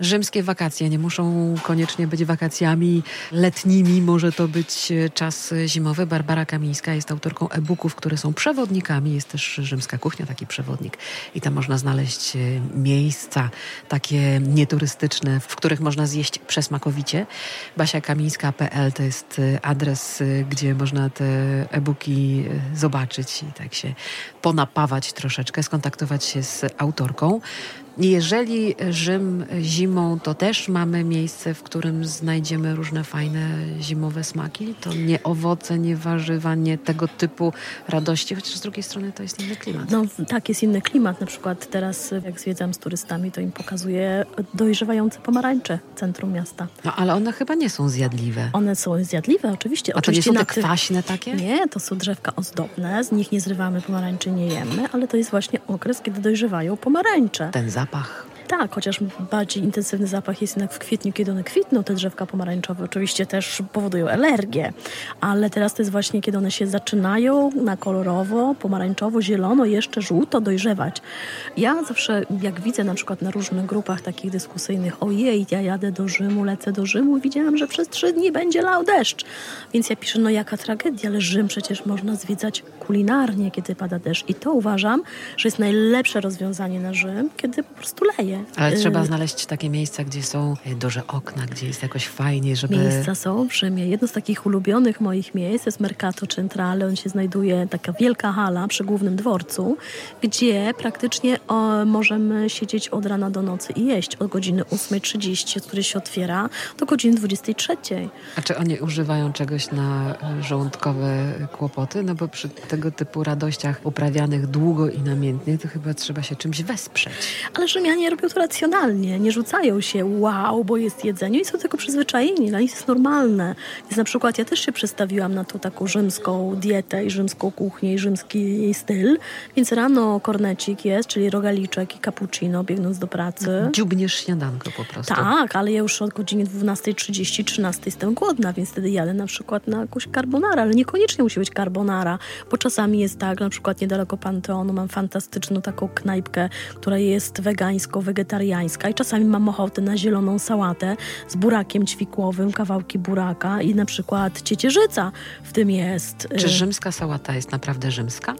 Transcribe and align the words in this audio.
Rzymskie 0.00 0.42
wakacje 0.42 0.90
nie 0.90 0.98
muszą 0.98 1.54
koniecznie 1.62 2.06
być 2.06 2.24
wakacjami 2.24 3.02
letnimi, 3.32 4.02
może 4.02 4.32
to 4.32 4.48
być 4.48 4.92
czas 5.14 5.54
zimowy. 5.66 6.06
Barbara 6.06 6.46
Kamińska 6.46 6.94
jest 6.94 7.10
autorką 7.10 7.48
e-booków, 7.48 7.94
które 7.94 8.16
są 8.16 8.34
przewodnikami. 8.34 9.14
Jest 9.14 9.28
też 9.28 9.60
rzymska 9.62 9.98
kuchnia, 9.98 10.26
taki 10.26 10.46
przewodnik. 10.46 10.98
I 11.34 11.40
tam 11.40 11.54
można 11.54 11.78
znaleźć 11.78 12.36
e, 12.36 12.38
miejsca 12.74 13.50
takie 13.88 14.40
nieturystyczne, 14.40 15.40
w 15.40 15.56
których 15.56 15.80
można 15.80 16.06
zjeść 16.06 16.38
przesmakowicie. 16.38 17.26
basiakamińska.pl 17.76 18.92
to 18.92 19.02
jest 19.02 19.38
e, 19.38 19.66
adres, 19.66 20.20
e, 20.20 20.44
gdzie 20.44 20.74
można 20.74 21.10
te 21.10 21.24
e-booki 21.70 22.44
zobaczyć 22.74 23.42
i 23.42 23.52
tak 23.52 23.74
się 23.74 23.94
ponapawać 24.42 25.12
troszeczkę, 25.12 25.62
skontaktować 25.62 26.24
się 26.24 26.42
z 26.42 26.64
autorką. 26.78 27.40
Jeżeli 27.98 28.74
Rzym 28.90 29.46
zimą, 29.60 30.20
to 30.20 30.34
też 30.34 30.68
mamy 30.68 31.04
miejsce, 31.04 31.54
w 31.54 31.62
którym 31.62 32.04
znajdziemy 32.04 32.74
różne 32.74 33.04
fajne 33.04 33.48
zimowe 33.80 34.24
smaki. 34.24 34.74
To 34.80 34.94
nie 34.94 35.22
owoce, 35.22 35.78
nie 35.78 35.96
warzywa, 35.96 36.54
nie 36.54 36.78
tego 36.78 37.08
typu 37.08 37.52
radości, 37.88 38.34
chociaż 38.34 38.54
z 38.54 38.60
drugiej 38.60 38.82
strony 38.82 39.12
to 39.12 39.22
jest 39.22 39.40
inny 39.40 39.56
klimat. 39.56 39.90
No 39.90 40.04
tak, 40.28 40.48
jest 40.48 40.62
inny 40.62 40.82
klimat. 40.82 41.20
Na 41.20 41.26
przykład 41.26 41.70
teraz, 41.70 42.14
jak 42.24 42.40
zwiedzam 42.40 42.74
z 42.74 42.78
turystami, 42.78 43.32
to 43.32 43.40
im 43.40 43.52
pokazuję 43.52 44.24
dojrzewające 44.54 45.20
pomarańcze 45.20 45.78
w 45.94 45.98
centrum 45.98 46.32
miasta. 46.32 46.66
No 46.84 46.96
ale 46.96 47.14
one 47.14 47.32
chyba 47.32 47.54
nie 47.54 47.70
są 47.70 47.88
zjadliwe. 47.88 48.50
One 48.52 48.76
są 48.76 49.04
zjadliwe, 49.04 49.52
oczywiście. 49.52 49.94
A 49.94 49.98
oczywiście 49.98 50.30
to 50.30 50.32
nie 50.32 50.38
są 50.38 50.46
te 50.46 50.60
kwaśne 50.60 51.02
takie? 51.02 51.34
Nie, 51.34 51.68
to 51.68 51.80
są 51.80 51.98
drzewka 51.98 52.32
ozdobne, 52.36 53.04
z 53.04 53.12
nich 53.12 53.32
nie 53.32 53.40
zrywamy 53.40 53.82
pomarańczy, 53.82 54.30
nie 54.30 54.46
jemy, 54.46 54.88
ale 54.92 55.08
to 55.08 55.16
jest 55.16 55.30
właśnie 55.30 55.58
okres, 55.66 56.00
kiedy 56.00 56.20
dojrzewają 56.20 56.76
pomarańcze. 56.76 57.50
Ten 57.52 57.70
zapach. 57.70 57.87
zapach. 57.90 58.27
Tak, 58.48 58.74
chociaż 58.74 59.00
bardziej 59.30 59.62
intensywny 59.62 60.06
zapach 60.06 60.42
jest 60.42 60.56
jednak 60.56 60.72
w 60.72 60.78
kwietniu, 60.78 61.12
kiedy 61.12 61.30
one 61.30 61.44
kwitną, 61.44 61.84
te 61.84 61.94
drzewka 61.94 62.26
pomarańczowe. 62.26 62.84
Oczywiście 62.84 63.26
też 63.26 63.62
powodują 63.72 64.08
alergię, 64.08 64.72
ale 65.20 65.50
teraz 65.50 65.74
to 65.74 65.82
jest 65.82 65.92
właśnie, 65.92 66.20
kiedy 66.20 66.38
one 66.38 66.50
się 66.50 66.66
zaczynają 66.66 67.50
na 67.50 67.76
kolorowo, 67.76 68.54
pomarańczowo, 68.54 69.22
zielono, 69.22 69.64
jeszcze 69.64 70.02
żółto 70.02 70.40
dojrzewać. 70.40 71.02
Ja 71.56 71.84
zawsze, 71.84 72.22
jak 72.42 72.60
widzę 72.60 72.84
na 72.84 72.94
przykład 72.94 73.22
na 73.22 73.30
różnych 73.30 73.66
grupach 73.66 74.00
takich 74.00 74.30
dyskusyjnych, 74.30 75.02
ojej, 75.02 75.46
ja 75.50 75.60
jadę 75.60 75.92
do 75.92 76.08
Rzymu, 76.08 76.44
lecę 76.44 76.72
do 76.72 76.86
Rzymu, 76.86 77.20
widziałam, 77.20 77.56
że 77.56 77.66
przez 77.66 77.88
trzy 77.88 78.12
dni 78.12 78.32
będzie 78.32 78.62
lał 78.62 78.84
deszcz. 78.84 79.24
Więc 79.72 79.90
ja 79.90 79.96
piszę, 79.96 80.18
no 80.18 80.30
jaka 80.30 80.56
tragedia, 80.56 81.10
ale 81.10 81.20
Rzym 81.20 81.48
przecież 81.48 81.86
można 81.86 82.14
zwiedzać 82.14 82.62
kulinarnie, 82.80 83.50
kiedy 83.50 83.74
pada 83.74 83.98
deszcz. 83.98 84.28
I 84.28 84.34
to 84.34 84.52
uważam, 84.52 85.02
że 85.36 85.46
jest 85.46 85.58
najlepsze 85.58 86.20
rozwiązanie 86.20 86.80
na 86.80 86.94
Rzym, 86.94 87.30
kiedy 87.36 87.62
po 87.62 87.74
prostu 87.74 88.04
leje. 88.18 88.37
Ale 88.56 88.76
trzeba 88.76 89.02
y, 89.02 89.06
znaleźć 89.06 89.46
takie 89.46 89.70
miejsca, 89.70 90.04
gdzie 90.04 90.22
są 90.22 90.54
y, 90.66 90.74
duże 90.74 91.06
okna, 91.06 91.46
gdzie 91.46 91.66
jest 91.66 91.82
jakoś 91.82 92.06
fajnie, 92.06 92.56
żeby... 92.56 92.76
Miejsca 92.76 93.14
są 93.14 93.48
w 93.48 93.54
Rzymie. 93.54 93.86
Jedno 93.86 94.08
z 94.08 94.12
takich 94.12 94.46
ulubionych 94.46 95.00
moich 95.00 95.34
miejsc 95.34 95.66
jest 95.66 95.80
Mercato 95.80 96.26
Centrale. 96.26 96.86
On 96.86 96.96
się 96.96 97.10
znajduje, 97.10 97.66
taka 97.70 97.92
wielka 97.92 98.32
hala 98.32 98.68
przy 98.68 98.84
głównym 98.84 99.16
dworcu, 99.16 99.76
gdzie 100.22 100.74
praktycznie 100.78 101.38
o, 101.48 101.84
możemy 101.84 102.50
siedzieć 102.50 102.88
od 102.88 103.06
rana 103.06 103.30
do 103.30 103.42
nocy 103.42 103.72
i 103.72 103.86
jeść 103.86 104.16
od 104.16 104.30
godziny 104.30 104.62
8.30, 104.62 105.58
od 105.58 105.66
której 105.66 105.84
się 105.84 105.98
otwiera, 105.98 106.48
do 106.78 106.86
godziny 106.86 107.20
23.00. 107.20 108.08
A 108.36 108.42
czy 108.42 108.56
oni 108.56 108.78
używają 108.78 109.32
czegoś 109.32 109.70
na 109.70 110.14
żołądkowe 110.40 111.34
kłopoty? 111.52 112.02
No 112.02 112.14
bo 112.14 112.28
przy 112.28 112.48
tego 112.48 112.90
typu 112.90 113.24
radościach 113.24 113.80
uprawianych 113.84 114.46
długo 114.46 114.90
i 114.90 114.98
namiętnie, 114.98 115.58
to 115.58 115.68
chyba 115.68 115.94
trzeba 115.94 116.22
się 116.22 116.36
czymś 116.36 116.62
wesprzeć. 116.62 117.12
Ale 117.54 117.68
Rzymianie 117.68 118.10
robią 118.10 118.27
to 118.28 118.40
racjonalnie, 118.40 119.18
nie 119.18 119.32
rzucają 119.32 119.80
się 119.80 120.04
wow, 120.04 120.64
bo 120.64 120.76
jest 120.76 121.04
jedzenie 121.04 121.40
i 121.40 121.44
są 121.44 121.58
tego 121.58 121.78
przyzwyczajeni, 121.78 122.48
dla 122.48 122.60
nich 122.60 122.70
jest 122.70 122.88
normalne. 122.88 123.54
Więc 123.82 123.96
na 123.96 124.04
przykład 124.04 124.38
ja 124.38 124.44
też 124.44 124.60
się 124.60 124.72
przestawiłam 124.72 125.34
na 125.34 125.44
tą 125.44 125.58
taką 125.58 125.86
rzymską 125.86 126.56
dietę 126.56 127.04
i 127.04 127.10
rzymską 127.10 127.50
kuchnię 127.50 127.94
i 127.94 127.98
rzymski 127.98 128.74
styl, 128.74 129.18
więc 129.56 129.72
rano 129.72 130.20
kornecik 130.20 130.84
jest, 130.84 131.08
czyli 131.08 131.30
rogaliczek 131.30 131.96
i 131.96 131.98
cappuccino 131.98 132.64
biegnąc 132.64 132.98
do 132.98 133.06
pracy. 133.06 133.68
Dziubniesz 133.72 134.14
śniadanko 134.14 134.70
po 134.76 134.84
prostu. 134.84 135.14
Tak, 135.14 135.56
ale 135.56 135.72
ja 135.72 135.78
już 135.78 136.02
od 136.02 136.10
godziny 136.10 136.44
12.30, 136.44 137.44
13 137.44 137.82
jestem 137.86 138.14
głodna, 138.14 138.52
więc 138.52 138.70
wtedy 138.70 138.90
jadę 138.90 139.14
na 139.14 139.26
przykład 139.26 139.66
na 139.66 139.80
jakąś 139.80 140.08
carbonara, 140.14 140.62
ale 140.62 140.74
niekoniecznie 140.74 141.24
musi 141.24 141.40
być 141.40 141.50
carbonara, 141.50 142.18
bo 142.50 142.58
czasami 142.58 142.98
jest 142.98 143.18
tak, 143.18 143.40
na 143.40 143.50
przykład 143.50 143.80
niedaleko 143.80 144.16
Panteonu 144.16 144.72
mam 144.72 144.88
fantastyczną 144.88 145.62
taką 145.62 145.88
knajpkę, 145.88 146.48
która 146.74 146.98
jest 146.98 147.40
wegańsko 147.40 148.02
wegetariańska 148.18 148.88
i 148.88 148.94
czasami 148.94 149.24
mam 149.24 149.48
ochotę 149.48 149.82
na 149.82 149.96
zieloną 149.96 150.38
sałatę 150.38 150.96
z 151.28 151.36
burakiem 151.36 151.86
ćwikłowym, 151.86 152.52
kawałki 152.52 152.98
buraka 152.98 153.62
i 153.62 153.74
na 153.74 153.84
przykład 153.84 154.42
ciecierzyca 154.42 155.12
w 155.42 155.52
tym 155.52 155.70
jest. 155.70 156.28
Czy 156.36 156.48
rzymska 156.48 156.92
sałata 156.92 157.34
jest 157.34 157.52
naprawdę 157.52 157.90
rzymska? 157.90 158.34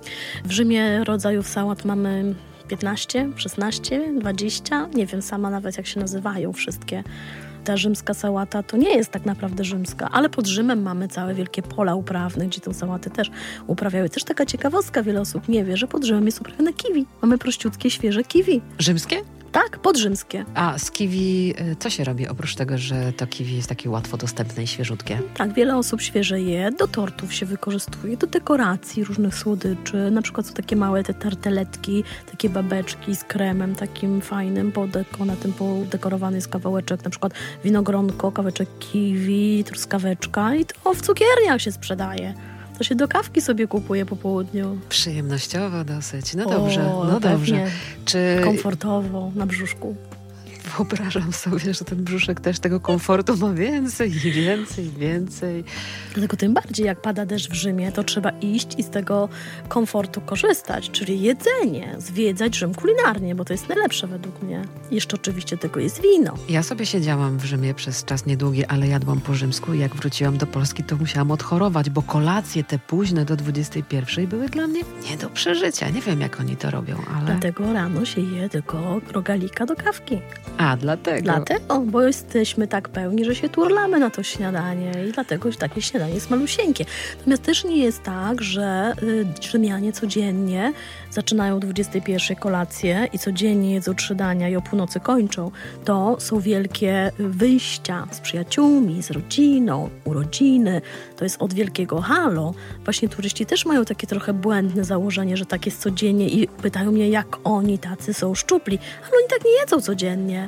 W 0.44 0.52
Rzymie 0.52 1.04
rodzajów 1.04 1.48
sałat 1.48 1.84
mamy 1.84 2.34
15, 2.68 3.28
16, 3.36 4.14
20, 4.20 4.88
nie 4.94 5.06
wiem 5.06 5.22
sama 5.22 5.50
nawet 5.50 5.76
jak 5.76 5.86
się 5.86 6.00
nazywają 6.00 6.52
wszystkie 6.52 7.02
ta 7.64 7.76
rzymska 7.76 8.14
sałata 8.14 8.62
to 8.62 8.76
nie 8.76 8.96
jest 8.96 9.10
tak 9.10 9.24
naprawdę 9.26 9.64
rzymska, 9.64 10.08
ale 10.12 10.28
pod 10.28 10.46
Rzymem 10.46 10.82
mamy 10.82 11.08
całe 11.08 11.34
wielkie 11.34 11.62
pola 11.62 11.94
uprawne, 11.94 12.46
gdzie 12.46 12.60
tą 12.60 12.72
sałatę 12.72 13.10
też 13.10 13.30
uprawiały. 13.66 14.08
Też 14.08 14.24
taka 14.24 14.46
ciekawostka, 14.46 15.02
wiele 15.02 15.20
osób 15.20 15.48
nie 15.48 15.64
wie, 15.64 15.76
że 15.76 15.86
pod 15.86 16.04
Rzymem 16.04 16.26
jest 16.26 16.40
uprawiane 16.40 16.72
kiwi. 16.72 17.06
Mamy 17.22 17.38
prościutkie, 17.38 17.90
świeże 17.90 18.24
kiwi. 18.24 18.60
Rzymskie? 18.78 19.16
Tak, 19.52 19.78
podrzymskie. 19.78 20.44
A 20.54 20.78
z 20.78 20.90
kiwi 20.90 21.54
y, 21.60 21.76
co 21.76 21.90
się 21.90 22.04
robi 22.04 22.28
oprócz 22.28 22.54
tego, 22.54 22.78
że 22.78 23.12
to 23.12 23.26
kiwi 23.26 23.56
jest 23.56 23.68
takie 23.68 23.90
łatwo 23.90 24.16
dostępne 24.16 24.62
i 24.62 24.66
świeżutkie? 24.66 25.18
Tak, 25.34 25.52
wiele 25.52 25.76
osób 25.76 26.02
świeże 26.02 26.40
je, 26.40 26.70
do 26.72 26.88
tortów 26.88 27.34
się 27.34 27.46
wykorzystuje, 27.46 28.16
do 28.16 28.26
dekoracji 28.26 29.04
różnych 29.04 29.34
słodyczy. 29.34 30.10
Na 30.10 30.22
przykład 30.22 30.46
są 30.46 30.54
takie 30.54 30.76
małe 30.76 31.04
te 31.04 31.14
tarteletki, 31.14 32.04
takie 32.30 32.50
babeczki 32.50 33.16
z 33.16 33.24
kremem 33.24 33.74
takim 33.74 34.20
fajnym, 34.20 34.72
podeko, 34.72 35.24
na 35.24 35.36
tym 35.36 35.52
podekorowany 35.52 36.36
jest 36.36 36.48
kawałeczek, 36.48 37.04
na 37.04 37.10
przykład 37.10 37.32
winogronko, 37.64 38.32
kawałeczek 38.32 38.68
kiwi, 38.78 39.64
truskaweczka 39.64 40.54
i 40.54 40.64
to 40.64 40.94
w 40.94 41.00
cukierniach 41.00 41.60
się 41.62 41.72
sprzedaje 41.72 42.34
to 42.78 42.84
się 42.84 42.94
do 42.94 43.08
kawki 43.08 43.40
sobie 43.40 43.66
kupuje 43.66 44.06
po 44.06 44.16
południu. 44.16 44.78
Przyjemnościowo 44.88 45.84
dosyć. 45.84 46.34
No 46.34 46.44
dobrze, 46.46 46.82
no 46.82 47.20
dobrze. 47.20 47.66
Czy... 48.04 48.40
Komfortowo 48.44 49.32
na 49.34 49.46
brzuszku 49.46 49.96
wyobrażam 50.62 51.32
sobie, 51.32 51.74
że 51.74 51.84
ten 51.84 52.04
brzuszek 52.04 52.40
też 52.40 52.58
tego 52.58 52.80
komfortu 52.80 53.36
ma 53.36 53.52
więcej 53.52 54.10
i 54.10 54.32
więcej 54.32 54.86
i 54.86 54.90
więcej. 54.90 55.64
Dlatego 56.14 56.36
tym 56.36 56.54
bardziej 56.54 56.86
jak 56.86 57.02
pada 57.02 57.26
deszcz 57.26 57.50
w 57.50 57.54
Rzymie, 57.54 57.92
to 57.92 58.04
trzeba 58.04 58.30
iść 58.30 58.68
i 58.78 58.82
z 58.82 58.90
tego 58.90 59.28
komfortu 59.68 60.20
korzystać, 60.20 60.90
czyli 60.90 61.20
jedzenie, 61.20 61.94
zwiedzać 61.98 62.56
Rzym 62.56 62.74
kulinarnie, 62.74 63.34
bo 63.34 63.44
to 63.44 63.52
jest 63.52 63.68
najlepsze 63.68 64.06
według 64.06 64.42
mnie. 64.42 64.62
Jeszcze 64.90 65.16
oczywiście 65.16 65.56
tego 65.56 65.80
jest 65.80 66.02
wino. 66.02 66.34
Ja 66.48 66.62
sobie 66.62 66.86
siedziałam 66.86 67.38
w 67.38 67.44
Rzymie 67.44 67.74
przez 67.74 68.04
czas 68.04 68.26
niedługi, 68.26 68.64
ale 68.64 68.88
jadłam 68.88 69.20
po 69.20 69.34
rzymsku 69.34 69.74
i 69.74 69.78
jak 69.78 69.96
wróciłam 69.96 70.38
do 70.38 70.46
Polski, 70.46 70.84
to 70.84 70.96
musiałam 70.96 71.30
odchorować, 71.30 71.90
bo 71.90 72.02
kolacje 72.02 72.64
te 72.64 72.78
późne 72.78 73.24
do 73.24 73.36
21 73.36 74.26
były 74.26 74.48
dla 74.48 74.66
mnie 74.66 74.80
nie 75.10 75.16
do 75.16 75.30
przeżycia. 75.30 75.90
Nie 75.90 76.00
wiem, 76.00 76.20
jak 76.20 76.40
oni 76.40 76.56
to 76.56 76.70
robią, 76.70 76.96
ale... 77.16 77.26
Dlatego 77.26 77.72
rano 77.72 78.04
się 78.04 78.20
je 78.20 78.48
tylko 78.48 79.00
rogalika 79.12 79.66
do 79.66 79.76
kawki. 79.76 80.20
A, 80.58 80.76
dlatego. 80.76 81.22
Dlatego, 81.22 81.80
bo 81.80 82.02
jesteśmy 82.02 82.68
tak 82.68 82.88
pełni, 82.88 83.24
że 83.24 83.34
się 83.34 83.48
turlamy 83.48 83.98
na 83.98 84.10
to 84.10 84.22
śniadanie 84.22 84.92
i 85.08 85.12
dlatego 85.12 85.52
takie 85.52 85.82
śniadanie 85.82 86.14
jest 86.14 86.30
malusieńkie. 86.30 86.84
Natomiast 87.18 87.42
też 87.42 87.64
nie 87.64 87.76
jest 87.76 88.02
tak, 88.02 88.42
że 88.42 88.92
y, 89.02 89.26
Rzymianie 89.40 89.92
codziennie 89.92 90.72
zaczynają 91.10 91.56
o 91.56 91.60
21 91.60 92.36
kolację 92.36 93.08
i 93.12 93.18
codziennie 93.18 93.74
jedzą 93.74 93.94
trzy 93.94 94.14
dania 94.14 94.48
i 94.48 94.56
o 94.56 94.62
północy 94.62 95.00
kończą. 95.00 95.50
To 95.84 96.16
są 96.20 96.40
wielkie 96.40 97.12
wyjścia 97.18 98.06
z 98.10 98.20
przyjaciółmi, 98.20 99.02
z 99.02 99.10
rodziną, 99.10 99.90
urodziny. 100.04 100.80
To 101.16 101.24
jest 101.24 101.42
od 101.42 101.54
wielkiego 101.54 102.00
halo. 102.00 102.54
Właśnie 102.84 103.08
turyści 103.08 103.46
też 103.46 103.66
mają 103.66 103.84
takie 103.84 104.06
trochę 104.06 104.32
błędne 104.32 104.84
założenie, 104.84 105.36
że 105.36 105.46
tak 105.46 105.66
jest 105.66 105.80
codziennie 105.80 106.28
i 106.28 106.48
pytają 106.48 106.92
mnie, 106.92 107.08
jak 107.08 107.36
oni 107.44 107.78
tacy 107.78 108.14
są 108.14 108.34
szczupli. 108.34 108.78
Ale 109.02 109.12
oni 109.18 109.28
tak 109.28 109.44
nie 109.44 109.60
jedzą 109.60 109.80
codziennie. 109.80 110.47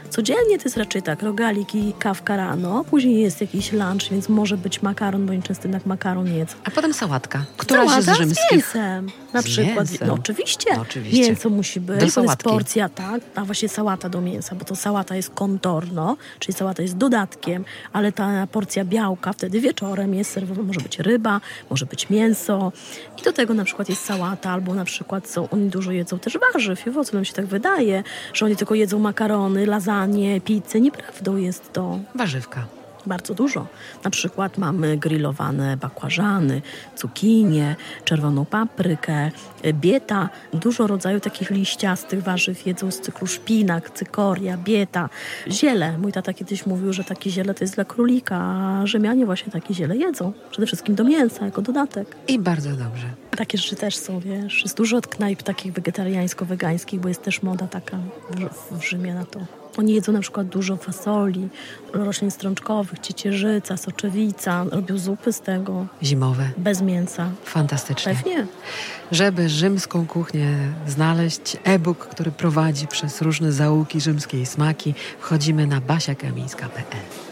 Codziennie 0.11 0.57
to 0.57 0.63
jest 0.63 0.77
raczej 0.77 1.01
tak, 1.01 1.21
rogalik 1.23 1.75
i 1.75 1.93
kawka 1.99 2.37
rano, 2.37 2.83
później 2.89 3.21
jest 3.21 3.41
jakiś 3.41 3.71
lunch, 3.71 4.09
więc 4.11 4.29
może 4.29 4.57
być 4.57 4.81
makaron, 4.81 5.25
bo 5.25 5.31
oni 5.31 5.43
często 5.43 5.63
jednak 5.63 5.85
makaron 5.85 6.27
jedzą. 6.27 6.55
A 6.63 6.71
potem 6.71 6.93
sałatka. 6.93 7.45
Któraś 7.57 7.89
Sałata 7.89 8.13
z 8.13 8.17
rzymskich? 8.17 8.49
z 8.49 8.53
mięsem. 8.53 9.09
Na 9.33 9.41
z 9.41 9.45
przykład. 9.45 9.89
Mięsem. 9.89 10.07
No 10.07 10.13
oczywiście. 10.13 10.75
No, 10.75 10.81
oczywiście. 10.81 11.27
Mięso 11.27 11.49
musi 11.49 11.79
być. 11.79 11.99
Do 11.99 12.11
to 12.11 12.23
jest 12.23 12.43
porcja, 12.43 12.89
tak. 12.89 13.21
A 13.35 13.45
właśnie 13.45 13.69
sałata 13.69 14.09
do 14.09 14.21
mięsa, 14.21 14.55
bo 14.55 14.65
to 14.65 14.75
sałata 14.75 15.15
jest 15.15 15.29
kontorno, 15.29 16.17
czyli 16.39 16.57
sałata 16.57 16.83
jest 16.83 16.97
dodatkiem, 16.97 17.65
ale 17.93 18.11
ta 18.11 18.47
porcja 18.47 18.85
białka 18.85 19.33
wtedy 19.33 19.59
wieczorem 19.59 20.13
jest 20.13 20.31
serwowana. 20.31 20.67
Może 20.67 20.79
być 20.79 20.99
ryba, 20.99 21.41
może 21.69 21.85
być 21.85 22.09
mięso. 22.09 22.71
I 23.19 23.21
do 23.21 23.33
tego 23.33 23.53
na 23.53 23.63
przykład 23.63 23.89
jest 23.89 24.05
sałata, 24.05 24.51
albo 24.51 24.73
na 24.73 24.85
przykład 24.85 25.29
są, 25.29 25.49
oni 25.49 25.69
dużo 25.69 25.91
jedzą 25.91 26.19
też 26.19 26.37
warzyw 26.53 26.87
i 26.87 26.89
owoców. 26.89 27.13
Nam 27.13 27.25
się 27.25 27.33
tak 27.33 27.45
wydaje, 27.45 28.03
że 28.33 28.45
oni 28.45 28.55
tylko 28.55 28.75
jedzą 28.75 28.99
makarony, 28.99 29.65
lasagne, 29.65 30.00
śniadanie, 30.01 30.41
pizzę. 30.41 30.81
Nieprawdą 30.81 31.37
jest 31.37 31.73
to. 31.73 31.99
Warzywka. 32.15 32.65
Bardzo 33.05 33.33
dużo. 33.33 33.67
Na 34.03 34.09
przykład 34.09 34.57
mamy 34.57 34.97
grillowane 34.97 35.77
bakłażany, 35.77 36.61
cukinie, 36.95 37.75
czerwoną 38.05 38.45
paprykę, 38.45 39.31
bieta. 39.73 40.29
Dużo 40.53 40.87
rodzaju 40.87 41.19
takich 41.19 41.49
liściastych 41.49 42.23
warzyw 42.23 42.65
jedzą 42.65 42.91
z 42.91 42.99
cyklu 42.99 43.27
szpinak, 43.27 43.89
cykoria, 43.89 44.57
bieta, 44.57 45.09
ziele. 45.47 45.97
Mój 45.97 46.11
tata 46.11 46.33
kiedyś 46.33 46.65
mówił, 46.65 46.93
że 46.93 47.03
takie 47.03 47.29
ziele 47.29 47.53
to 47.53 47.63
jest 47.63 47.75
dla 47.75 47.85
królika, 47.85 48.37
a 48.37 48.87
Rzymianie 48.87 49.25
właśnie 49.25 49.51
takie 49.51 49.73
ziele 49.73 49.97
jedzą. 49.97 50.33
Przede 50.51 50.67
wszystkim 50.67 50.95
do 50.95 51.03
mięsa, 51.03 51.45
jako 51.45 51.61
dodatek. 51.61 52.15
I 52.27 52.39
bardzo 52.39 52.69
dobrze. 52.69 53.07
Takie 53.41 53.57
rzeczy 53.57 53.75
też 53.75 53.95
są, 53.95 54.19
wiesz. 54.19 54.63
Jest 54.63 54.77
dużo 54.77 55.01
knajp 55.01 55.43
takich 55.43 55.73
wegetariańsko-wegańskich, 55.73 56.99
bo 56.99 57.07
jest 57.07 57.23
też 57.23 57.41
moda 57.41 57.67
taka 57.67 57.97
w, 58.29 58.77
w 58.79 58.83
Rzymie 58.83 59.13
na 59.13 59.25
to. 59.25 59.39
Oni 59.77 59.93
jedzą 59.93 60.11
na 60.11 60.19
przykład 60.19 60.47
dużo 60.47 60.77
fasoli, 60.77 61.49
roślin 61.93 62.31
strączkowych, 62.31 62.99
ciecierzyca, 62.99 63.77
soczewica. 63.77 64.65
Robią 64.71 64.97
zupy 64.97 65.33
z 65.33 65.41
tego. 65.41 65.87
Zimowe. 66.03 66.49
Bez 66.57 66.81
mięsa. 66.81 67.31
Fantastycznie. 67.43 68.15
Pewnie. 68.15 68.47
Żeby 69.11 69.49
rzymską 69.49 70.07
kuchnię 70.07 70.57
znaleźć, 70.87 71.57
e-book, 71.63 72.07
który 72.07 72.31
prowadzi 72.31 72.87
przez 72.87 73.21
różne 73.21 73.51
zaułki 73.51 74.01
rzymskiej 74.01 74.45
smaki, 74.45 74.93
wchodzimy 75.19 75.67
na 75.67 75.81
basiakamińska.pl. 75.81 77.30